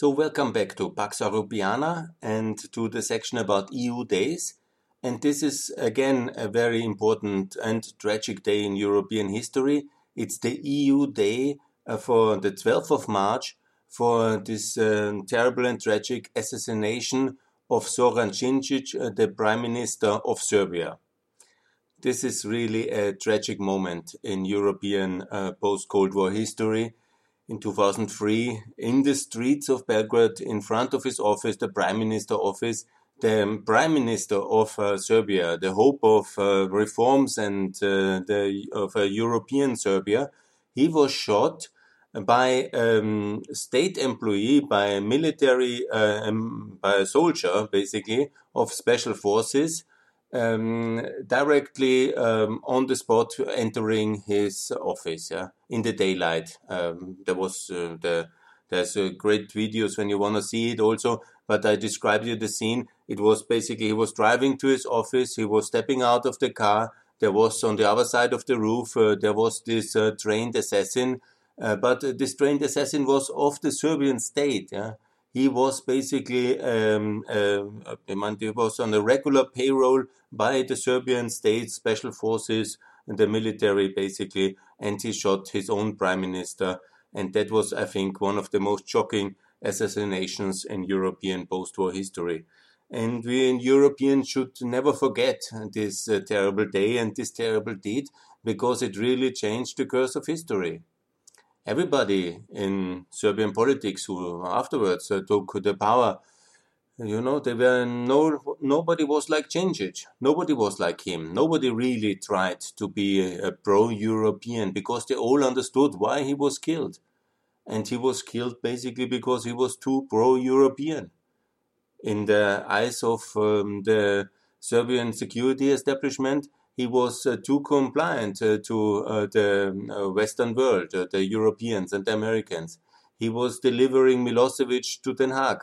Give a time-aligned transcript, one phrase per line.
[0.00, 4.54] So welcome back to Pax Europiana and to the section about EU days.
[5.02, 9.86] And this is again a very important and tragic day in European history.
[10.14, 13.56] It's the EU day uh, for the 12th of March
[13.88, 17.36] for this uh, terrible and tragic assassination
[17.68, 20.98] of Zoran Djindjic, uh, the Prime Minister of Serbia.
[22.00, 26.94] This is really a tragic moment in European uh, post Cold War history
[27.48, 32.34] in 2003 in the streets of Belgrade in front of his office, the prime minister
[32.34, 32.84] office,
[33.20, 38.94] the prime minister of uh, Serbia, the hope of uh, reforms and uh, the of
[38.96, 40.30] a European Serbia,
[40.74, 41.68] he was shot
[42.24, 48.72] by a um, state employee, by a military, uh, um, by a soldier, basically of
[48.72, 49.84] special forces,
[50.32, 56.58] um, directly um, on the spot entering his office yeah, in the daylight.
[56.68, 58.28] Um, there was uh, the
[58.70, 62.36] there's uh, great videos when you want to see it also, but I described you
[62.36, 62.88] the scene.
[63.06, 65.36] It was basically he was driving to his office.
[65.36, 66.92] He was stepping out of the car.
[67.18, 70.54] There was on the other side of the roof uh, there was this uh, trained
[70.54, 71.20] assassin,
[71.60, 74.68] uh, but this trained assassin was of the Serbian state.
[74.70, 74.92] Yeah
[75.32, 77.64] he was basically um, uh,
[78.38, 83.88] he was on a regular payroll by the Serbian state special forces and the military
[83.88, 86.78] basically, and he shot his own prime minister,
[87.14, 92.44] and that was, I think, one of the most shocking assassinations in European post-war history.
[92.90, 95.40] And we in Europeans should never forget
[95.72, 98.06] this uh, terrible day and this terrible deed
[98.44, 100.82] because it really changed the course of history
[101.68, 106.18] everybody in Serbian politics who afterwards uh, took the power,
[106.98, 110.06] you know, they were no nobody was like Djindjic.
[110.20, 111.34] Nobody was like him.
[111.34, 116.58] Nobody really tried to be a, a pro-European because they all understood why he was
[116.58, 116.98] killed,
[117.66, 121.10] and he was killed basically because he was too pro-European
[122.02, 128.56] in the eyes of um, the Serbian security establishment he was uh, too compliant uh,
[128.58, 132.78] to uh, the Western world, the Europeans and the Americans.
[133.18, 135.62] He was delivering Milosevic to Den Haag.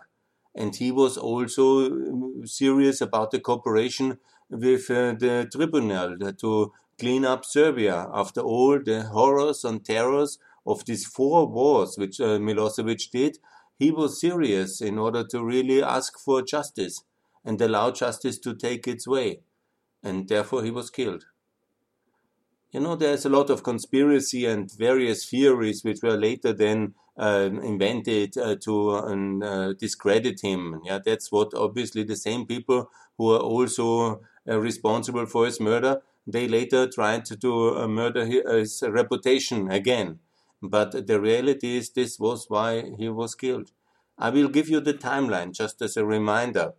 [0.53, 4.17] And he was also um, serious about the cooperation
[4.49, 10.37] with the tribunal to clean up Serbia after all the horrors and terrors
[10.67, 13.37] of these four wars which uh, Milosevic did,
[13.79, 17.03] he was serious in order to really ask for justice
[17.45, 19.39] and allow justice to take its way
[20.05, 21.25] and therefore he was killed.
[22.71, 27.49] You know, there's a lot of conspiracy and various theories which were later then uh,
[27.63, 30.81] invented uh, to um, uh, discredit him.
[30.83, 36.01] Yeah, that's what obviously the same people who are also uh, responsible for his murder.
[36.27, 40.19] They later tried to uh, murder his reputation again.
[40.61, 43.71] But the reality is, this was why he was killed.
[44.17, 46.73] I will give you the timeline just as a reminder.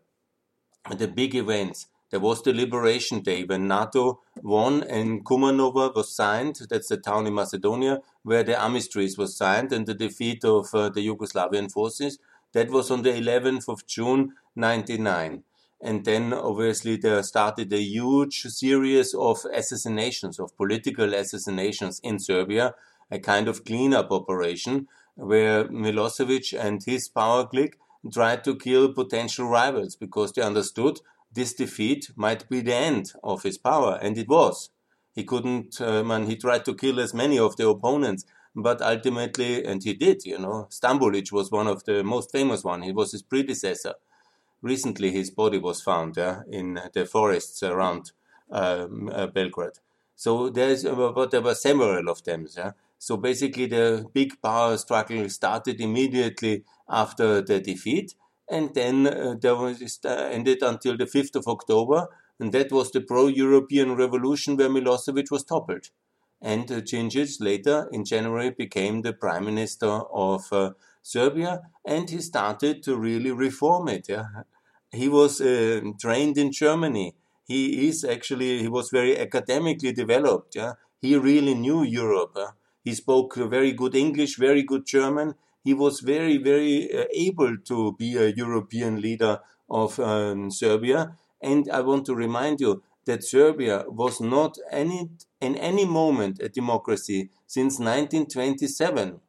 [0.91, 6.61] The big events there was the Liberation Day when NATO won and Kumanovo was signed.
[6.71, 10.89] That's the town in Macedonia where the armistice was signed and the defeat of uh,
[10.89, 12.19] the Yugoslavian forces.
[12.53, 15.43] That was on the 11th of June 99.
[15.83, 22.75] And then obviously there started a huge series of assassinations, of political assassinations in Serbia,
[23.11, 27.79] a kind of cleanup operation where Milosevic and his power clique
[28.13, 31.01] tried to kill potential rivals because they understood
[31.37, 34.71] this defeat might be the end of his power, and it was.
[35.15, 38.25] He couldn't, uh, man, he tried to kill as many of the opponents,
[38.55, 42.83] but ultimately, and he did, you know, Stambolic was one of the most famous one.
[42.83, 43.95] He was his predecessor.
[44.63, 48.13] Recently, his body was found yeah, in the forests around
[48.51, 49.79] um, uh, Belgrade.
[50.15, 52.47] So there's, uh, but there were several of them.
[52.57, 52.73] Yeah?
[52.99, 58.15] So basically, the big power struggle started immediately after the defeat,
[58.49, 62.09] and then uh, there was uh, ended until the 5th of October,
[62.39, 65.91] and that was the pro-European revolution where Milosevic was toppled.
[66.41, 66.83] And uh,
[67.41, 73.33] later in January became the prime minister of uh, Serbia, and he started to really
[73.33, 74.09] reform it.
[74.09, 74.27] Yeah?
[74.93, 77.15] He was uh, trained in Germany.
[77.47, 80.57] He is actually he was very academically developed.
[80.57, 82.37] Yeah, he really knew Europe.
[82.83, 85.35] He spoke very good English, very good German,
[85.67, 91.17] he was very, very uh, able to be a European leader of um, Serbia.
[91.43, 95.11] And I want to remind you that Serbia was not any,
[95.41, 99.21] in any moment a democracy since 1927.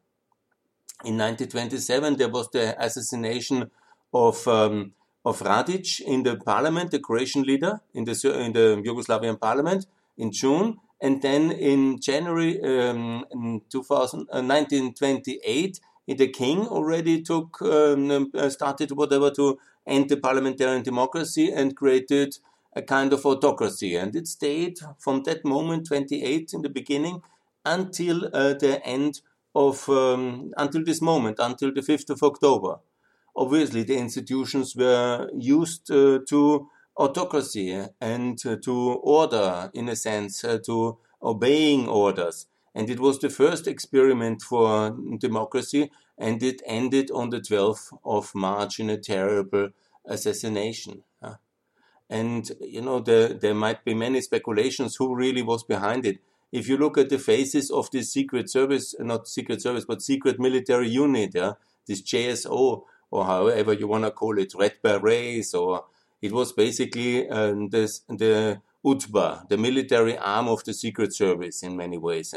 [1.04, 3.68] In 1927, there was the assassination of
[4.12, 4.46] of
[5.24, 8.12] of Radic in the parliament, the Croatian leader in the
[8.44, 9.86] in the Yugoslavian parliament
[10.16, 15.80] in June, and then in January um, in 2000, uh, 1928
[16.16, 22.38] the king already took um, uh, started whatever to end the parliamentarian democracy and created
[22.74, 27.22] a kind of autocracy, and it stayed from that moment 28 in the beginning
[27.64, 29.20] until uh, the end
[29.54, 32.78] of um, until this moment, until the 5th of October.
[33.36, 40.44] Obviously, the institutions were used uh, to autocracy and uh, to order, in a sense,
[40.44, 42.46] uh, to obeying orders.
[42.78, 48.32] And it was the first experiment for democracy, and it ended on the 12th of
[48.36, 49.70] March in a terrible
[50.06, 51.02] assassination.
[52.08, 56.18] And you know, there there might be many speculations who really was behind it.
[56.52, 60.38] If you look at the faces of this secret service, not secret service, but secret
[60.38, 61.54] military unit, yeah,
[61.88, 65.84] this JSO or however you want to call it, Red Berets, or
[66.22, 71.76] it was basically um, this, the UDBA, the military arm of the secret service in
[71.76, 72.34] many ways.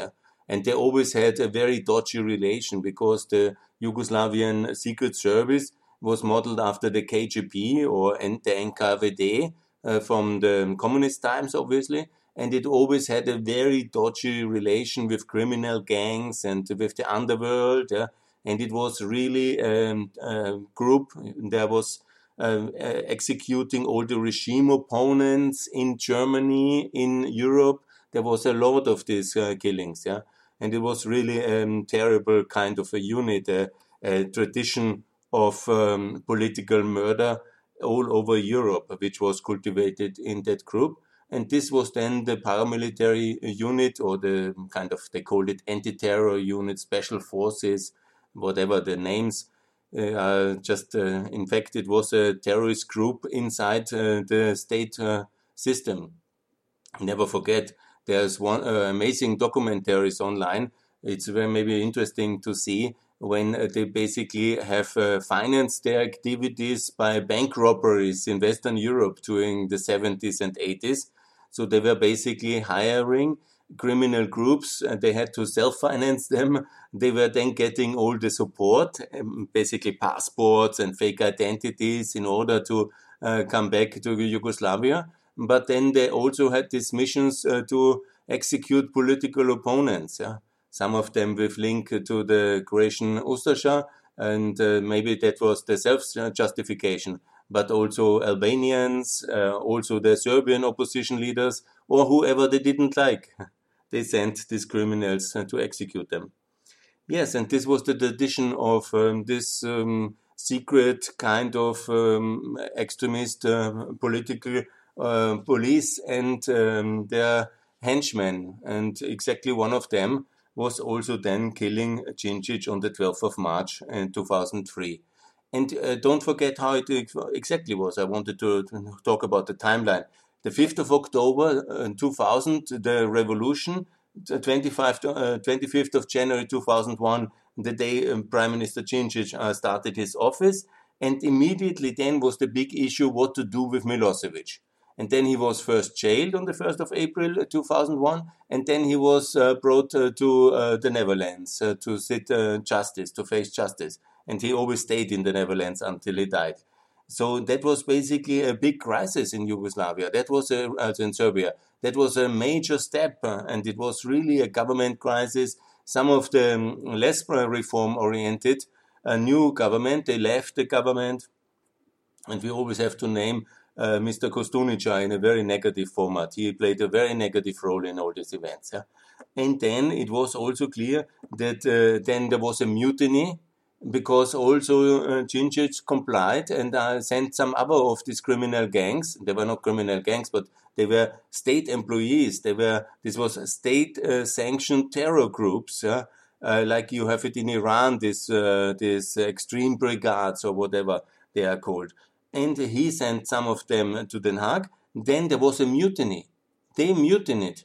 [0.48, 6.60] And they always had a very dodgy relation because the Yugoslavian secret service was modeled
[6.60, 9.52] after the KGB or the NKVD
[9.84, 12.08] uh, from the communist times, obviously.
[12.34, 17.88] And it always had a very dodgy relation with criminal gangs and with the underworld.
[17.90, 18.06] Yeah?
[18.44, 21.12] And it was really um, a group.
[21.50, 22.00] that was
[22.38, 27.82] uh, executing all the regime opponents in Germany, in Europe.
[28.12, 30.20] There was a lot of these uh, killings, yeah,
[30.62, 33.68] and it was really a um, terrible kind of a unit, a,
[34.00, 37.40] a tradition of um, political murder
[37.82, 40.98] all over Europe, which was cultivated in that group.
[41.28, 45.96] And this was then the paramilitary unit, or the kind of, they called it anti
[45.96, 47.92] terror unit, special forces,
[48.32, 49.46] whatever the names.
[49.98, 55.24] Uh, just, uh, in fact, it was a terrorist group inside uh, the state uh,
[55.56, 56.12] system.
[57.00, 57.72] Never forget,
[58.06, 60.70] there's one uh, amazing documentaries online.
[61.02, 66.90] It's very maybe interesting to see when uh, they basically have uh, financed their activities
[66.90, 71.10] by bank robberies in Western Europe during the 70s and 80s.
[71.50, 73.36] So they were basically hiring
[73.76, 76.66] criminal groups and they had to self-finance them.
[76.92, 82.60] They were then getting all the support, um, basically passports and fake identities in order
[82.64, 82.90] to
[83.22, 85.08] uh, come back to Yugoslavia.
[85.36, 90.18] But then they also had these missions uh, to execute political opponents.
[90.20, 90.36] Yeah?
[90.72, 93.84] some of them with link to the Croatian Ustasha,
[94.16, 97.20] and uh, maybe that was the self-justification.
[97.50, 103.28] But also Albanians, uh, also the Serbian opposition leaders, or whoever they didn't like,
[103.90, 106.32] they sent these criminals uh, to execute them.
[107.06, 113.44] Yes, and this was the tradition of um, this um, secret kind of um, extremist
[113.44, 114.62] uh, political
[114.98, 117.50] uh, police and um, their
[117.82, 118.58] henchmen.
[118.64, 123.82] And exactly one of them was also then killing Djindjic on the 12th of March
[123.88, 125.00] in 2003.
[125.52, 126.84] And uh, don't forget how it
[127.34, 127.98] exactly was.
[127.98, 128.64] I wanted to
[129.04, 130.04] talk about the timeline.
[130.42, 137.28] The 5th of October uh, 2000, the revolution, the 25, uh, 25th of January 2001,
[137.58, 140.64] the day um, Prime Minister Djindjic uh, started his office.
[141.00, 144.58] And immediately then was the big issue what to do with Milosevic.
[144.98, 148.96] And then he was first jailed on the 1st of April 2001, and then he
[148.96, 153.50] was uh, brought uh, to uh, the Netherlands uh, to sit uh, justice, to face
[153.50, 153.98] justice.
[154.26, 156.56] And he always stayed in the Netherlands until he died.
[157.08, 160.10] So that was basically a big crisis in Yugoslavia.
[160.10, 161.54] That was a, in Serbia.
[161.82, 165.56] That was a major step, uh, and it was really a government crisis.
[165.84, 168.66] Some of the um, less reform-oriented,
[169.18, 171.26] new government, they left the government,
[172.28, 174.30] and we always have to name uh, Mr.
[174.30, 176.34] Kostunica in a very negative format.
[176.34, 178.70] He played a very negative role in all these events.
[178.72, 178.82] Yeah?
[179.36, 181.06] And then it was also clear
[181.38, 183.38] that uh, then there was a mutiny
[183.90, 185.24] because also uh,
[185.86, 189.16] complied and uh, sent some other of these criminal gangs.
[189.24, 190.44] They were not criminal gangs, but
[190.76, 192.42] they were state employees.
[192.42, 195.82] They were this was state uh, sanctioned terror groups.
[195.82, 196.04] Yeah?
[196.40, 201.00] Uh, like you have it in Iran, this uh, this extreme brigades or whatever
[201.34, 201.92] they are called
[202.32, 204.68] and he sent some of them to Den Haag.
[204.94, 206.28] Then there was a mutiny.
[206.76, 207.64] They mutinied.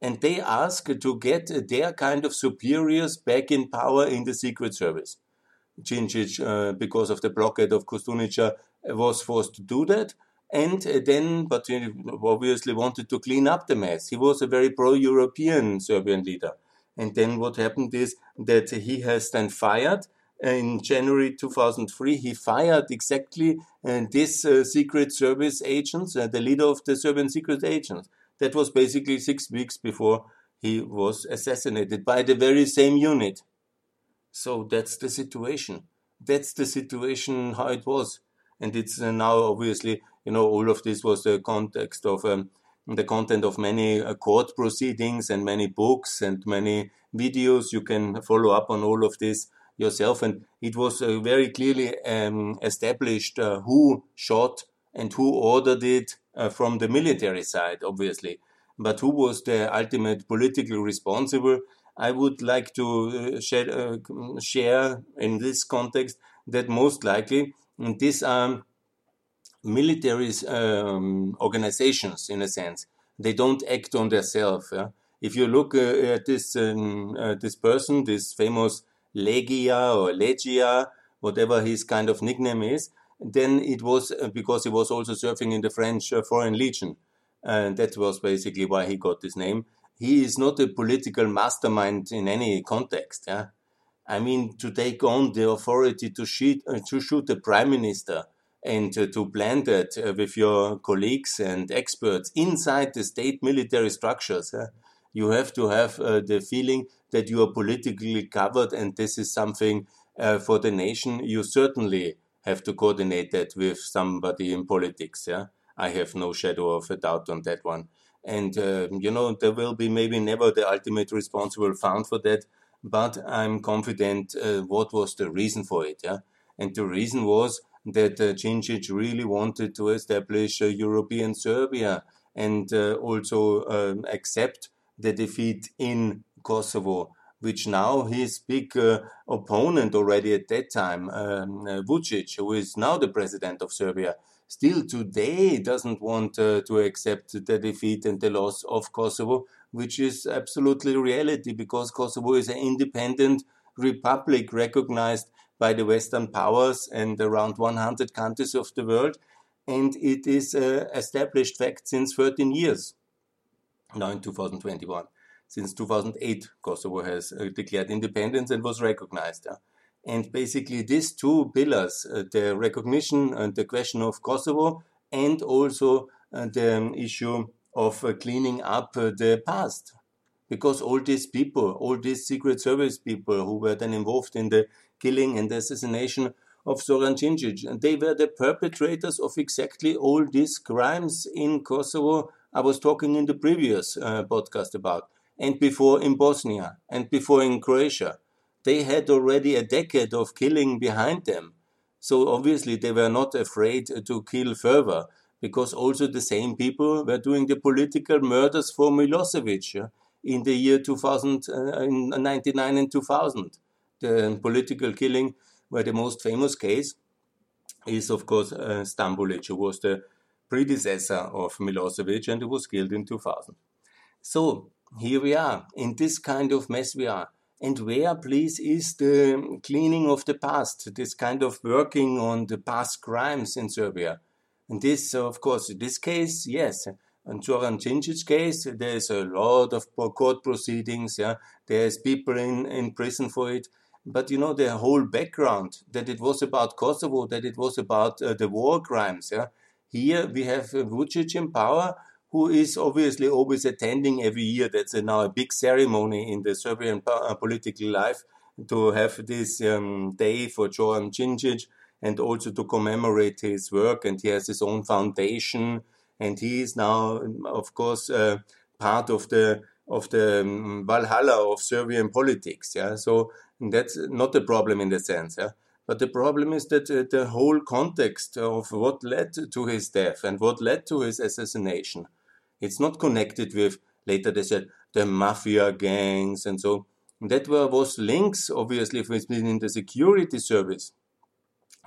[0.00, 4.74] And they asked to get their kind of superiors back in power in the Secret
[4.74, 5.18] Service.
[5.80, 10.14] Djindjic, uh, because of the blockade of Kostunica, was forced to do that.
[10.52, 11.88] And then, but he
[12.22, 14.08] obviously wanted to clean up the mess.
[14.08, 16.52] He was a very pro-European Serbian leader.
[16.96, 20.06] And then what happened is that he has then fired
[20.42, 26.64] in January 2003, he fired exactly uh, this uh, secret service agents, uh, the leader
[26.64, 28.08] of the Serbian secret agents.
[28.40, 30.24] That was basically six weeks before
[30.60, 33.40] he was assassinated by the very same unit.
[34.32, 35.84] So that's the situation.
[36.20, 38.20] That's the situation how it was.
[38.60, 42.50] And it's now obviously, you know, all of this was the context of um,
[42.86, 47.72] the content of many uh, court proceedings and many books and many videos.
[47.72, 49.48] You can follow up on all of this
[49.82, 50.22] yourself.
[50.22, 56.16] And it was uh, very clearly um, established uh, who shot and who ordered it
[56.34, 58.38] uh, from the military side, obviously.
[58.78, 61.60] But who was the ultimate politically responsible?
[61.96, 63.96] I would like to share, uh,
[64.40, 68.64] share in this context that most likely these are
[69.64, 72.86] military um, organizations in a sense.
[73.18, 74.68] They don't act on themselves.
[74.72, 74.88] Yeah?
[75.20, 78.82] If you look uh, at this um, uh, this person, this famous
[79.14, 80.86] Legija or Legija,
[81.20, 82.90] whatever his kind of nickname is,
[83.20, 86.96] then it was uh, because he was also serving in the French uh, Foreign Legion.
[87.42, 89.66] And that was basically why he got this name.
[89.98, 93.24] He is not a political mastermind in any context.
[93.26, 93.46] Yeah?
[94.06, 98.24] I mean, to take on the authority to shoot, uh, to shoot the prime minister
[98.64, 103.90] and uh, to plan that uh, with your colleagues and experts inside the state military
[103.90, 104.54] structures,
[105.12, 109.32] you have to have uh, the feeling that you are politically covered and this is
[109.32, 109.86] something
[110.18, 111.20] uh, for the nation.
[111.24, 115.26] You certainly have to coordinate that with somebody in politics.
[115.28, 117.88] Yeah, I have no shadow of a doubt on that one.
[118.24, 122.44] And uh, you know there will be maybe never the ultimate responsible found for that,
[122.84, 124.34] but I'm confident.
[124.40, 126.00] Uh, what was the reason for it?
[126.04, 126.18] Yeah,
[126.58, 132.04] and the reason was that uh, Djindjic really wanted to establish a European Serbia
[132.34, 134.68] and uh, also um, accept
[134.98, 141.66] the defeat in Kosovo which now his big uh, opponent already at that time, um,
[141.66, 144.14] uh, Vucic, who is now the president of Serbia,
[144.46, 149.98] still today doesn't want uh, to accept the defeat and the loss of Kosovo, which
[149.98, 153.42] is absolutely reality because Kosovo is an independent
[153.76, 159.16] republic recognized by the Western powers and around 100 countries of the world.
[159.66, 162.94] And it is an established fact since 13 years,
[163.94, 165.04] now in 2021
[165.52, 169.46] since 2008, Kosovo has uh, declared independence and was recognized.
[170.06, 174.82] And basically, these two pillars, uh, the recognition and the question of Kosovo,
[175.12, 179.92] and also uh, the issue of cleaning up the past.
[180.48, 184.68] Because all these people, all these Secret Service people who were then involved in the
[185.00, 186.32] killing and the assassination
[186.64, 192.60] of Zoran Djindjic, they were the perpetrators of exactly all these crimes in Kosovo I
[192.60, 197.60] was talking in the previous uh, podcast about and before in Bosnia and before in
[197.60, 198.18] Croatia.
[198.64, 201.54] They had already a decade of killing behind them.
[201.98, 205.06] So obviously they were not afraid to kill further
[205.40, 209.90] because also the same people were doing the political murders for Milosevic
[210.22, 213.58] in the year 2000, uh, in 99 and 2000.
[214.00, 215.34] The political killing
[215.68, 216.94] where the most famous case
[217.86, 220.02] is of course uh, Stambolic, who was the
[220.52, 223.54] predecessor of Milosevic and who was killed in 2000.
[224.20, 227.28] So here we are in this kind of mess we are.
[227.62, 232.58] And where, please, is the cleaning of the past, this kind of working on the
[232.58, 234.20] past crimes in Serbia?
[234.68, 236.86] And this, of course, this case, yes.
[237.24, 241.36] In Zoran Djindjic's case, there's a lot of court proceedings, yeah.
[241.66, 243.68] There's people in, in prison for it.
[244.04, 248.20] But you know, the whole background, that it was about Kosovo, that it was about
[248.20, 249.46] uh, the war crimes, yeah.
[249.92, 251.94] Here we have uh, Vucic in power,
[252.30, 254.70] who is obviously always attending every year.
[254.72, 258.22] That's a, now a big ceremony in the Serbian uh, political life
[258.68, 261.66] to have this um, day for Zoran Djindjic
[262.00, 264.06] and also to commemorate his work.
[264.06, 265.82] And he has his own foundation,
[266.18, 268.38] and he is now, of course, uh,
[268.78, 272.72] part of the of the um, Valhalla of Serbian politics.
[272.74, 273.30] Yeah, so
[273.60, 275.36] that's not a problem in the sense.
[275.38, 275.50] Yeah.
[275.86, 280.24] But the problem is that uh, the whole context of what led to his death
[280.24, 282.06] and what led to his assassination
[282.62, 286.86] it's not connected with, later they said, the mafia gangs and so.
[287.20, 290.92] That were, was links, obviously, within the security service,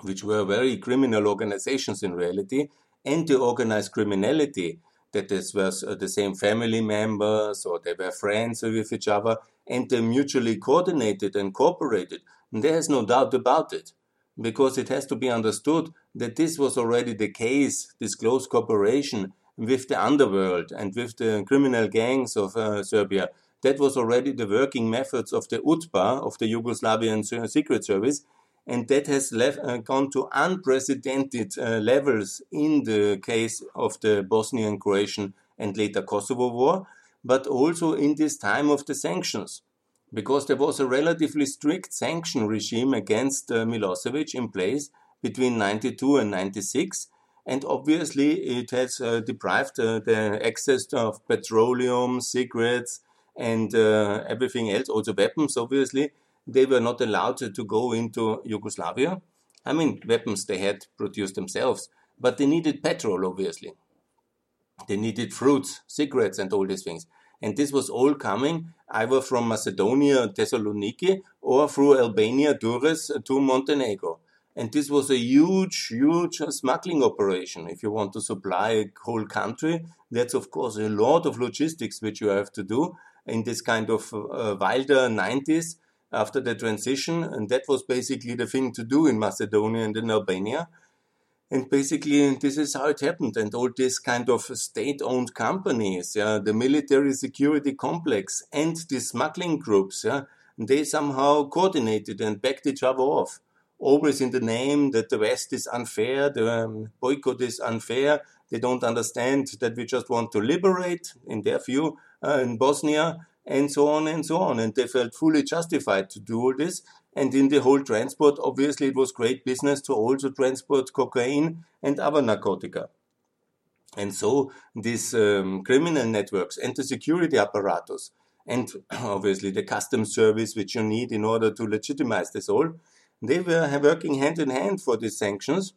[0.01, 2.69] which were very criminal organizations in reality,
[3.03, 4.79] and the organized criminality,
[5.11, 9.37] that this was uh, the same family members or they were friends with each other,
[9.67, 12.21] and they mutually coordinated and cooperated.
[12.57, 13.91] There is no doubt about it,
[14.39, 19.33] because it has to be understood that this was already the case, this close cooperation
[19.57, 23.27] with the underworld and with the criminal gangs of uh, Serbia.
[23.61, 28.23] That was already the working methods of the UDBA, of the Yugoslavian Secret Service,
[28.65, 34.23] and that has left, uh, gone to unprecedented uh, levels in the case of the
[34.23, 36.87] Bosnian, Croatian, and later Kosovo war,
[37.21, 39.61] but also in this time of the sanctions.
[40.13, 44.89] Because there was a relatively strict sanction regime against uh, Milosevic in place
[45.21, 47.07] between 92 and 96.
[47.45, 53.01] And obviously, it has uh, deprived uh, the access of petroleum, cigarettes,
[53.37, 56.11] and uh, everything else, also weapons, obviously.
[56.47, 59.21] They were not allowed to, to go into Yugoslavia.
[59.65, 63.73] I mean, weapons they had produced themselves, but they needed petrol, obviously.
[64.87, 67.07] They needed fruits, cigarettes, and all these things.
[67.41, 73.39] And this was all coming either from Macedonia, Thessaloniki, or through Albania, Durrës, uh, to
[73.39, 74.19] Montenegro.
[74.55, 77.67] And this was a huge, huge uh, smuggling operation.
[77.67, 82.01] If you want to supply a whole country, that's of course a lot of logistics
[82.01, 85.75] which you have to do in this kind of uh, uh wilder 90s
[86.13, 87.23] after the transition.
[87.23, 90.69] And that was basically the thing to do in Macedonia and in Albania.
[91.51, 93.37] And basically, this is how it happened.
[93.37, 98.99] And all these kind of state owned companies, yeah, the military security complex and the
[98.99, 100.21] smuggling groups, yeah,
[100.57, 103.39] they somehow coordinated and backed each other off.
[103.77, 108.21] Always in the name that the West is unfair, the um, boycott is unfair.
[108.49, 113.27] They don't understand that we just want to liberate, in their view, uh, in Bosnia,
[113.45, 114.59] and so on and so on.
[114.59, 116.81] And they felt fully justified to do all this.
[117.15, 121.99] And in the whole transport, obviously, it was great business to also transport cocaine and
[121.99, 122.89] other narcotica.
[123.97, 128.11] And so these um, criminal networks and the security apparatus,
[128.45, 132.73] and obviously the customs service, which you need in order to legitimize this all,
[133.21, 135.73] they were working hand in hand for these sanctions.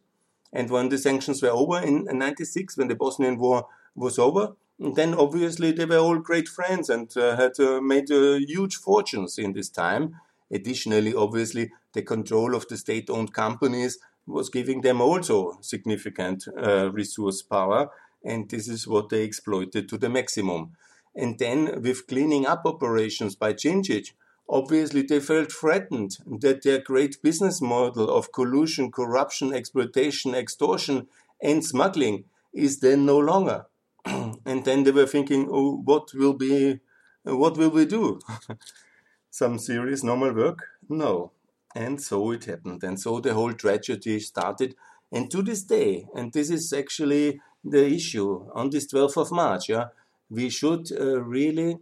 [0.51, 5.13] And when the sanctions were over in 96, when the Bosnian War was over, then
[5.13, 9.53] obviously they were all great friends and uh, had uh, made uh, huge fortunes in
[9.53, 10.15] this time.
[10.51, 16.91] Additionally, obviously, the control of the state owned companies was giving them also significant uh,
[16.91, 17.89] resource power,
[18.23, 20.71] and this is what they exploited to the maximum.
[21.15, 24.11] And then, with cleaning up operations by Djindjic,
[24.47, 31.07] obviously they felt threatened that their great business model of collusion, corruption, exploitation, extortion,
[31.41, 33.65] and smuggling is then no longer.
[34.05, 36.79] and then they were thinking, oh, what will be,
[37.23, 38.19] what will we do?
[39.29, 40.67] some serious normal work?
[40.87, 41.31] No.
[41.75, 42.83] And so it happened.
[42.83, 44.75] And so the whole tragedy started.
[45.11, 49.69] And to this day, and this is actually the issue on this 12th of March,
[49.69, 49.87] yeah,
[50.29, 51.77] we should uh, really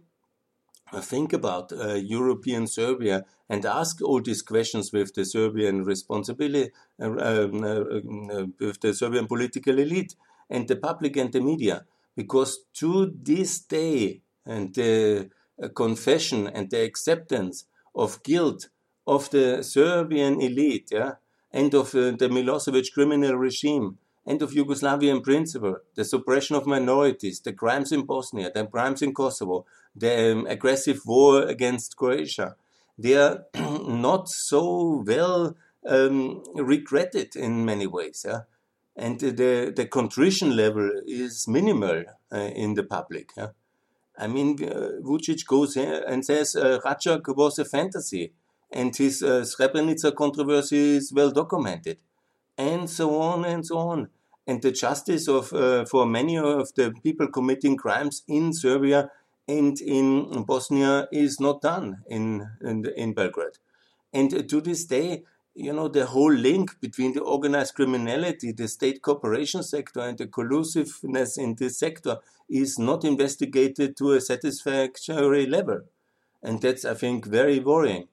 [1.00, 7.06] think about uh, European Serbia and ask all these questions with the Serbian responsibility, uh,
[7.06, 10.14] um, uh, uh, with the Serbian political elite
[10.50, 11.84] and the public and the media.
[12.16, 15.30] Because to this day, and the
[15.74, 18.68] confession and the acceptance of guilt
[19.06, 21.12] of the Serbian elite, yeah,
[21.50, 27.40] and of uh, the Milosevic criminal regime, and of Yugoslavian principle, the suppression of minorities,
[27.40, 29.64] the crimes in Bosnia, the crimes in Kosovo,
[29.96, 32.54] the um, aggressive war against Croatia,
[32.98, 38.26] they are not so well um, regretted in many ways.
[38.28, 38.40] Yeah?
[38.94, 43.30] And the, the contrition level is minimal uh, in the public.
[43.36, 43.48] Yeah?
[44.18, 46.80] I mean, uh, Vucic goes and says uh,
[47.36, 48.32] was a fantasy
[48.70, 51.98] and his uh, Srebrenica controversy is well documented,
[52.56, 54.08] and so on and so on.
[54.46, 59.10] And the justice of uh, for many of the people committing crimes in Serbia
[59.46, 63.58] and in Bosnia is not done in in, in Belgrade.
[64.12, 65.24] And to this day,
[65.58, 70.28] you know, the whole link between the organized criminality, the state cooperation sector, and the
[70.28, 72.18] collusiveness in this sector
[72.48, 75.80] is not investigated to a satisfactory level.
[76.44, 78.06] And that's, I think, very worrying.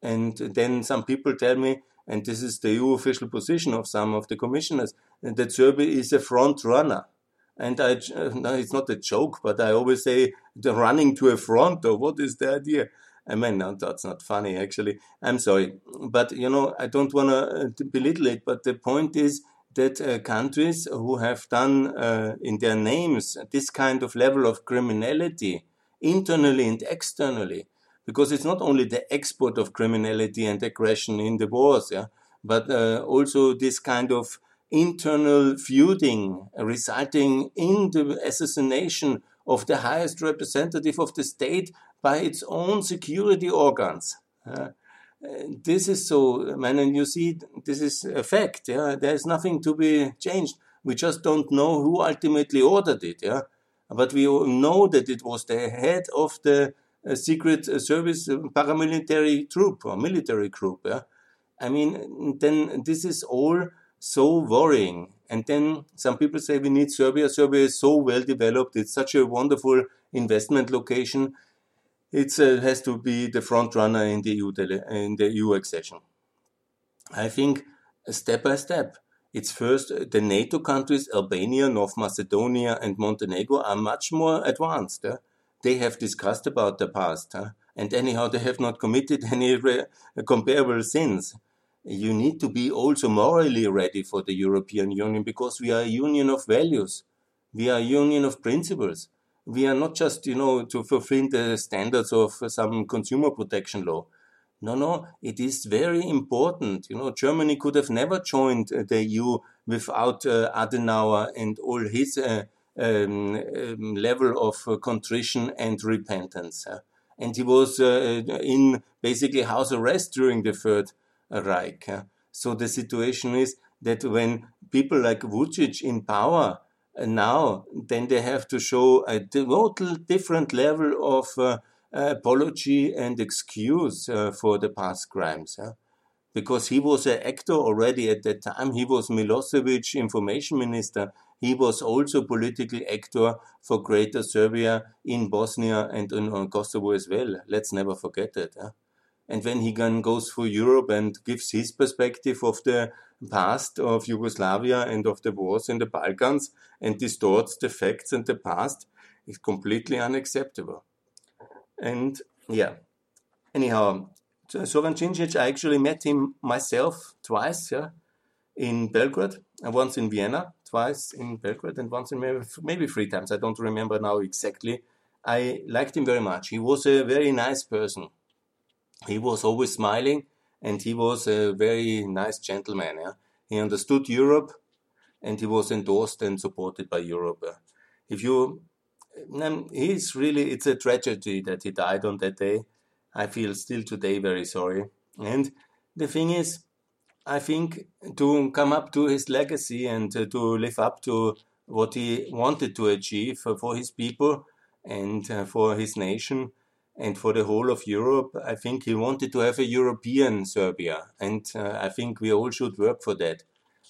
[0.00, 4.14] And then some people tell me, and this is the EU official position of some
[4.14, 7.06] of the commissioners, that Serbia is a front runner.
[7.56, 11.36] And I, no, it's not a joke, but I always say the running to a
[11.36, 12.90] front, or what is the idea?
[13.26, 14.98] I mean, no, that's not funny, actually.
[15.22, 15.74] I'm sorry.
[16.10, 19.42] But, you know, I don't want to uh, belittle it, but the point is
[19.74, 24.64] that uh, countries who have done uh, in their names this kind of level of
[24.64, 25.64] criminality,
[26.00, 27.66] internally and externally,
[28.04, 32.06] because it's not only the export of criminality and aggression in the wars, yeah,
[32.42, 34.38] but uh, also this kind of
[34.70, 41.70] internal feuding resulting in the assassination of the highest representative of the state
[42.02, 44.16] by its own security organs.
[44.44, 44.68] Uh,
[45.64, 48.68] this is so, man, and you see, this is a fact.
[48.68, 50.56] Yeah, there's nothing to be changed.
[50.82, 53.20] We just don't know who ultimately ordered it.
[53.22, 53.42] Yeah,
[53.88, 56.74] but we know that it was the head of the
[57.08, 60.80] uh, secret uh, service uh, paramilitary troop or military group.
[60.84, 61.02] Yeah,
[61.60, 63.68] I mean, then this is all
[64.00, 65.12] so worrying.
[65.30, 67.28] And then some people say we need Serbia.
[67.28, 68.74] Serbia is so well developed.
[68.76, 71.34] It's such a wonderful investment location
[72.12, 74.52] it uh, has to be the front runner in the EU
[74.90, 75.98] in the EU accession.
[77.10, 77.64] I think
[78.06, 78.98] uh, step by step.
[79.32, 85.06] It's first uh, the NATO countries, Albania, North Macedonia, and Montenegro are much more advanced.
[85.62, 87.34] They have discussed about the past,
[87.74, 89.84] and anyhow they have not committed any uh,
[90.26, 91.34] comparable sins.
[91.84, 95.86] You need to be also morally ready for the European Union because we are a
[95.86, 97.04] union of values.
[97.54, 99.08] We are a union of principles
[99.46, 104.06] we are not just, you know, to fulfill the standards of some consumer protection law.
[104.60, 106.86] No, no, it is very important.
[106.88, 112.16] You know, Germany could have never joined the EU without uh, Adenauer and all his
[112.16, 112.44] uh,
[112.78, 116.66] um, um, level of uh, contrition and repentance.
[117.18, 120.92] and he was uh, in basically house arrest during the Third
[121.30, 121.88] Reich.
[122.30, 126.60] So the situation is that when people like Vucic in power
[126.98, 131.58] now, then they have to show a total different level of uh,
[131.92, 135.58] apology and excuse uh, for the past crimes.
[136.34, 138.72] Because he was an actor already at that time.
[138.72, 141.12] He was Milosevic information minister.
[141.40, 147.40] He was also political actor for Greater Serbia in Bosnia and in Kosovo as well.
[147.48, 148.72] Let's never forget that.
[149.28, 152.92] And when he then goes through Europe and gives his perspective of the
[153.30, 158.26] past of Yugoslavia and of the wars in the Balkans and distorts the facts and
[158.26, 158.86] the past
[159.26, 160.84] is completely unacceptable.
[161.80, 162.74] And yeah,
[163.54, 164.10] anyhow,
[164.50, 167.90] Zoran Djindjic, I actually met him myself twice, yeah,
[168.56, 173.08] in Belgrade, and once in Vienna, twice in Belgrade, and once in maybe, maybe three
[173.08, 173.32] times.
[173.32, 174.82] I don't remember now exactly.
[175.24, 176.48] I liked him very much.
[176.48, 178.08] He was a very nice person.
[179.06, 180.26] He was always smiling
[180.60, 182.98] and he was a very nice gentleman.
[183.00, 183.12] Yeah?
[183.48, 184.52] He understood Europe,
[185.20, 187.44] and he was endorsed and supported by Europe.
[188.08, 188.62] If you,
[189.40, 192.64] um, he's really, it's a tragedy that he died on that day.
[193.14, 194.86] I feel still today very sorry.
[195.18, 195.52] And
[195.94, 196.64] the thing is,
[197.26, 197.86] I think
[198.16, 201.36] to come up to his legacy and to live up to
[201.66, 204.46] what he wanted to achieve for his people
[204.84, 206.50] and uh, for his nation,
[206.96, 211.08] and for the whole of Europe, I think he wanted to have a European Serbia,
[211.18, 213.44] and uh, I think we all should work for that.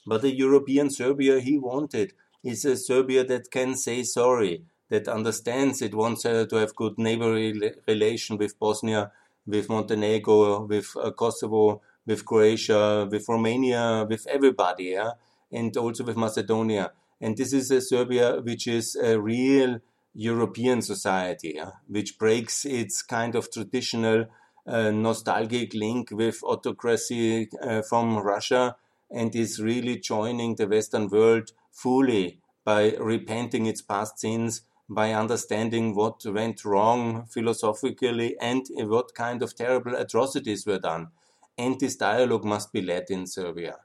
[0.07, 2.13] But the European Serbia he wanted
[2.43, 6.99] is a Serbia that can say sorry, that understands it wants uh, to have good
[6.99, 9.11] neighborly relation with Bosnia,
[9.47, 15.13] with Montenegro, with uh, Kosovo, with Croatia, with Romania, with everybody, yeah?
[15.51, 16.93] and also with Macedonia.
[17.21, 19.81] And this is a Serbia which is a real
[20.15, 24.27] European society, which breaks its kind of traditional
[24.67, 28.77] uh, nostalgic link with autocracy uh, from Russia
[29.11, 35.95] and is really joining the Western world fully by repenting its past sins, by understanding
[35.95, 41.09] what went wrong philosophically and what kind of terrible atrocities were done.
[41.59, 43.79] And this dialogue must be led in Serbia.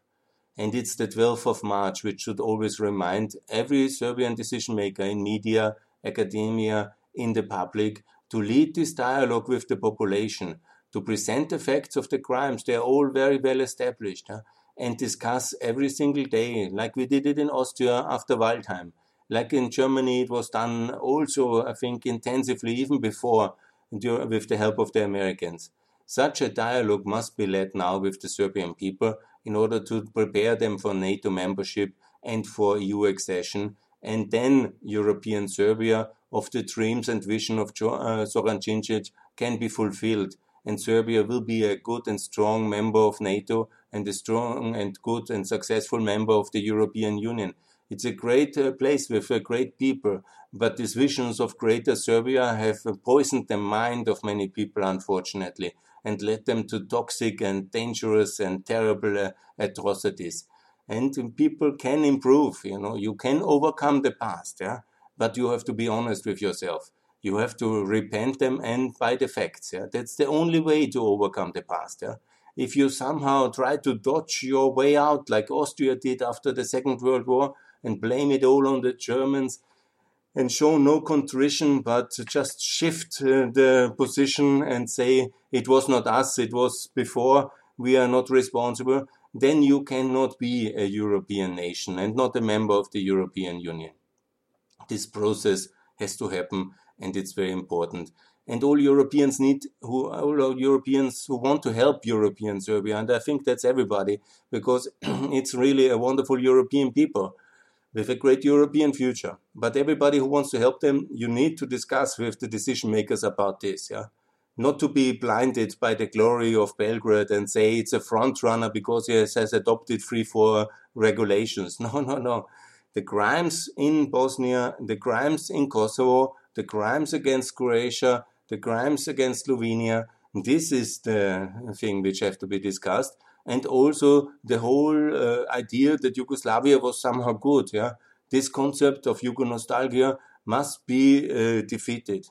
[0.58, 5.22] And it's the 12th of March, which should always remind every Serbian decision maker in
[5.22, 5.76] media
[6.08, 10.60] academia, in the public, to lead this dialogue with the population,
[10.93, 12.63] to present the facts of the crimes.
[12.63, 14.28] They are all very well established.
[14.30, 14.41] Huh?
[14.80, 18.91] And discuss every single day, like we did it in Austria after Waldheim.
[19.28, 23.56] Like in Germany, it was done also, I think, intensively, even before,
[23.91, 25.72] with the help of the Americans.
[26.06, 30.56] Such a dialogue must be led now with the Serbian people in order to prepare
[30.56, 31.93] them for NATO membership
[32.24, 38.26] and for EU accession and then European Serbia of the dreams and vision of uh,
[38.26, 40.36] Zoran Djindjic can be fulfilled.
[40.66, 45.02] And Serbia will be a good and strong member of NATO and a strong and
[45.02, 47.54] good and successful member of the European Union.
[47.90, 52.54] It's a great uh, place with uh, great people, but these visions of greater Serbia
[52.56, 58.42] have poisoned the mind of many people, unfortunately, and led them to toxic and dangerous
[58.42, 60.46] and terrible uh, atrocities
[60.88, 62.95] and people can improve you know.
[62.95, 64.80] You can overcome the past yeah?
[65.17, 66.91] But you have to be honest with yourself.
[67.21, 69.86] You have to repent them and by the facts yeah?
[69.91, 72.15] That's the only way to overcome the past yeah?
[72.56, 77.02] If you somehow try to dodge your way out like austria did after the second
[77.02, 79.60] world war and blame it all on the germans
[80.38, 86.06] and show no contrition but just shift uh, the position and say it was not
[86.06, 87.52] us it was before.
[87.80, 89.08] We are not responsible
[89.41, 93.93] then you cannot be a European nation and not a member of the European Union.
[94.89, 95.67] This process
[96.00, 98.12] has to happen and it's very important.
[98.47, 103.19] And all Europeans need, who, all Europeans who want to help European Serbia, and I
[103.19, 107.36] think that's everybody, because it's really a wonderful European people
[107.93, 109.38] with a great European future.
[109.54, 113.23] But everybody who wants to help them, you need to discuss with the decision makers
[113.23, 113.89] about this.
[113.89, 114.06] Yeah,
[114.58, 118.70] not to be blinded by the glory of Belgrade and say it's a front runner
[118.70, 121.80] because has, has adopted three, four regulations.
[121.88, 122.48] No, no, no.
[122.93, 129.46] The crimes in Bosnia, the crimes in Kosovo, the crimes against Croatia, the crimes against
[129.46, 133.17] Slovenia, this is the thing which have to be discussed.
[133.46, 137.70] And also the whole uh, idea that Yugoslavia was somehow good.
[137.72, 137.91] Yeah,
[138.30, 142.28] this concept of Yugo nostalgia must be uh, defeated.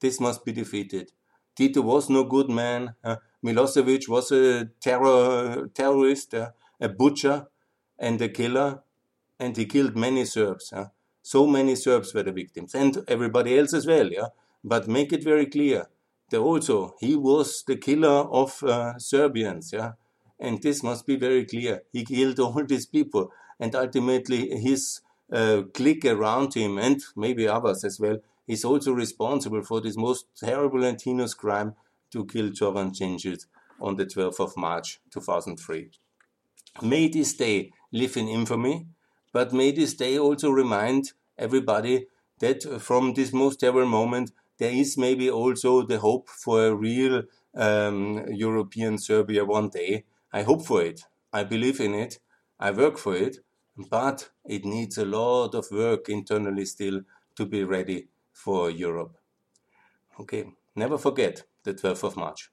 [0.00, 1.12] This must be defeated.
[1.56, 2.94] Tito was no good man.
[3.02, 7.46] Uh, Milosevic was a terror terrorist, uh, a butcher,
[7.98, 8.82] and a killer,
[9.40, 10.72] and he killed many Serbs.
[10.72, 10.88] Uh.
[11.22, 14.08] So many Serbs were the victims, and everybody else as well.
[14.12, 14.28] Yeah,
[14.62, 15.88] but make it very clear
[16.30, 19.72] that also he was the killer of uh, Serbians.
[19.72, 19.92] Yeah,
[20.38, 21.82] and this must be very clear.
[21.92, 25.00] He killed all these people, and ultimately his
[25.32, 30.26] uh, clique around him, and maybe others as well, is also responsible for this most
[30.36, 31.74] terrible and heinous crime
[32.10, 33.46] to kill Jovan Djindjic
[33.80, 35.90] on the 12th of March 2003.
[36.82, 38.86] May this day live in infamy,
[39.32, 42.06] but may this day also remind everybody
[42.38, 47.24] that from this most terrible moment there is maybe also the hope for a real
[47.54, 50.04] um, European Serbia one day.
[50.32, 51.02] I hope for it.
[51.32, 52.18] I believe in it.
[52.58, 53.38] I work for it.
[53.76, 57.02] But it needs a lot of work internally still
[57.36, 59.16] to be ready for Europe.
[60.20, 60.44] Okay,
[60.74, 62.50] never forget the 12th of March.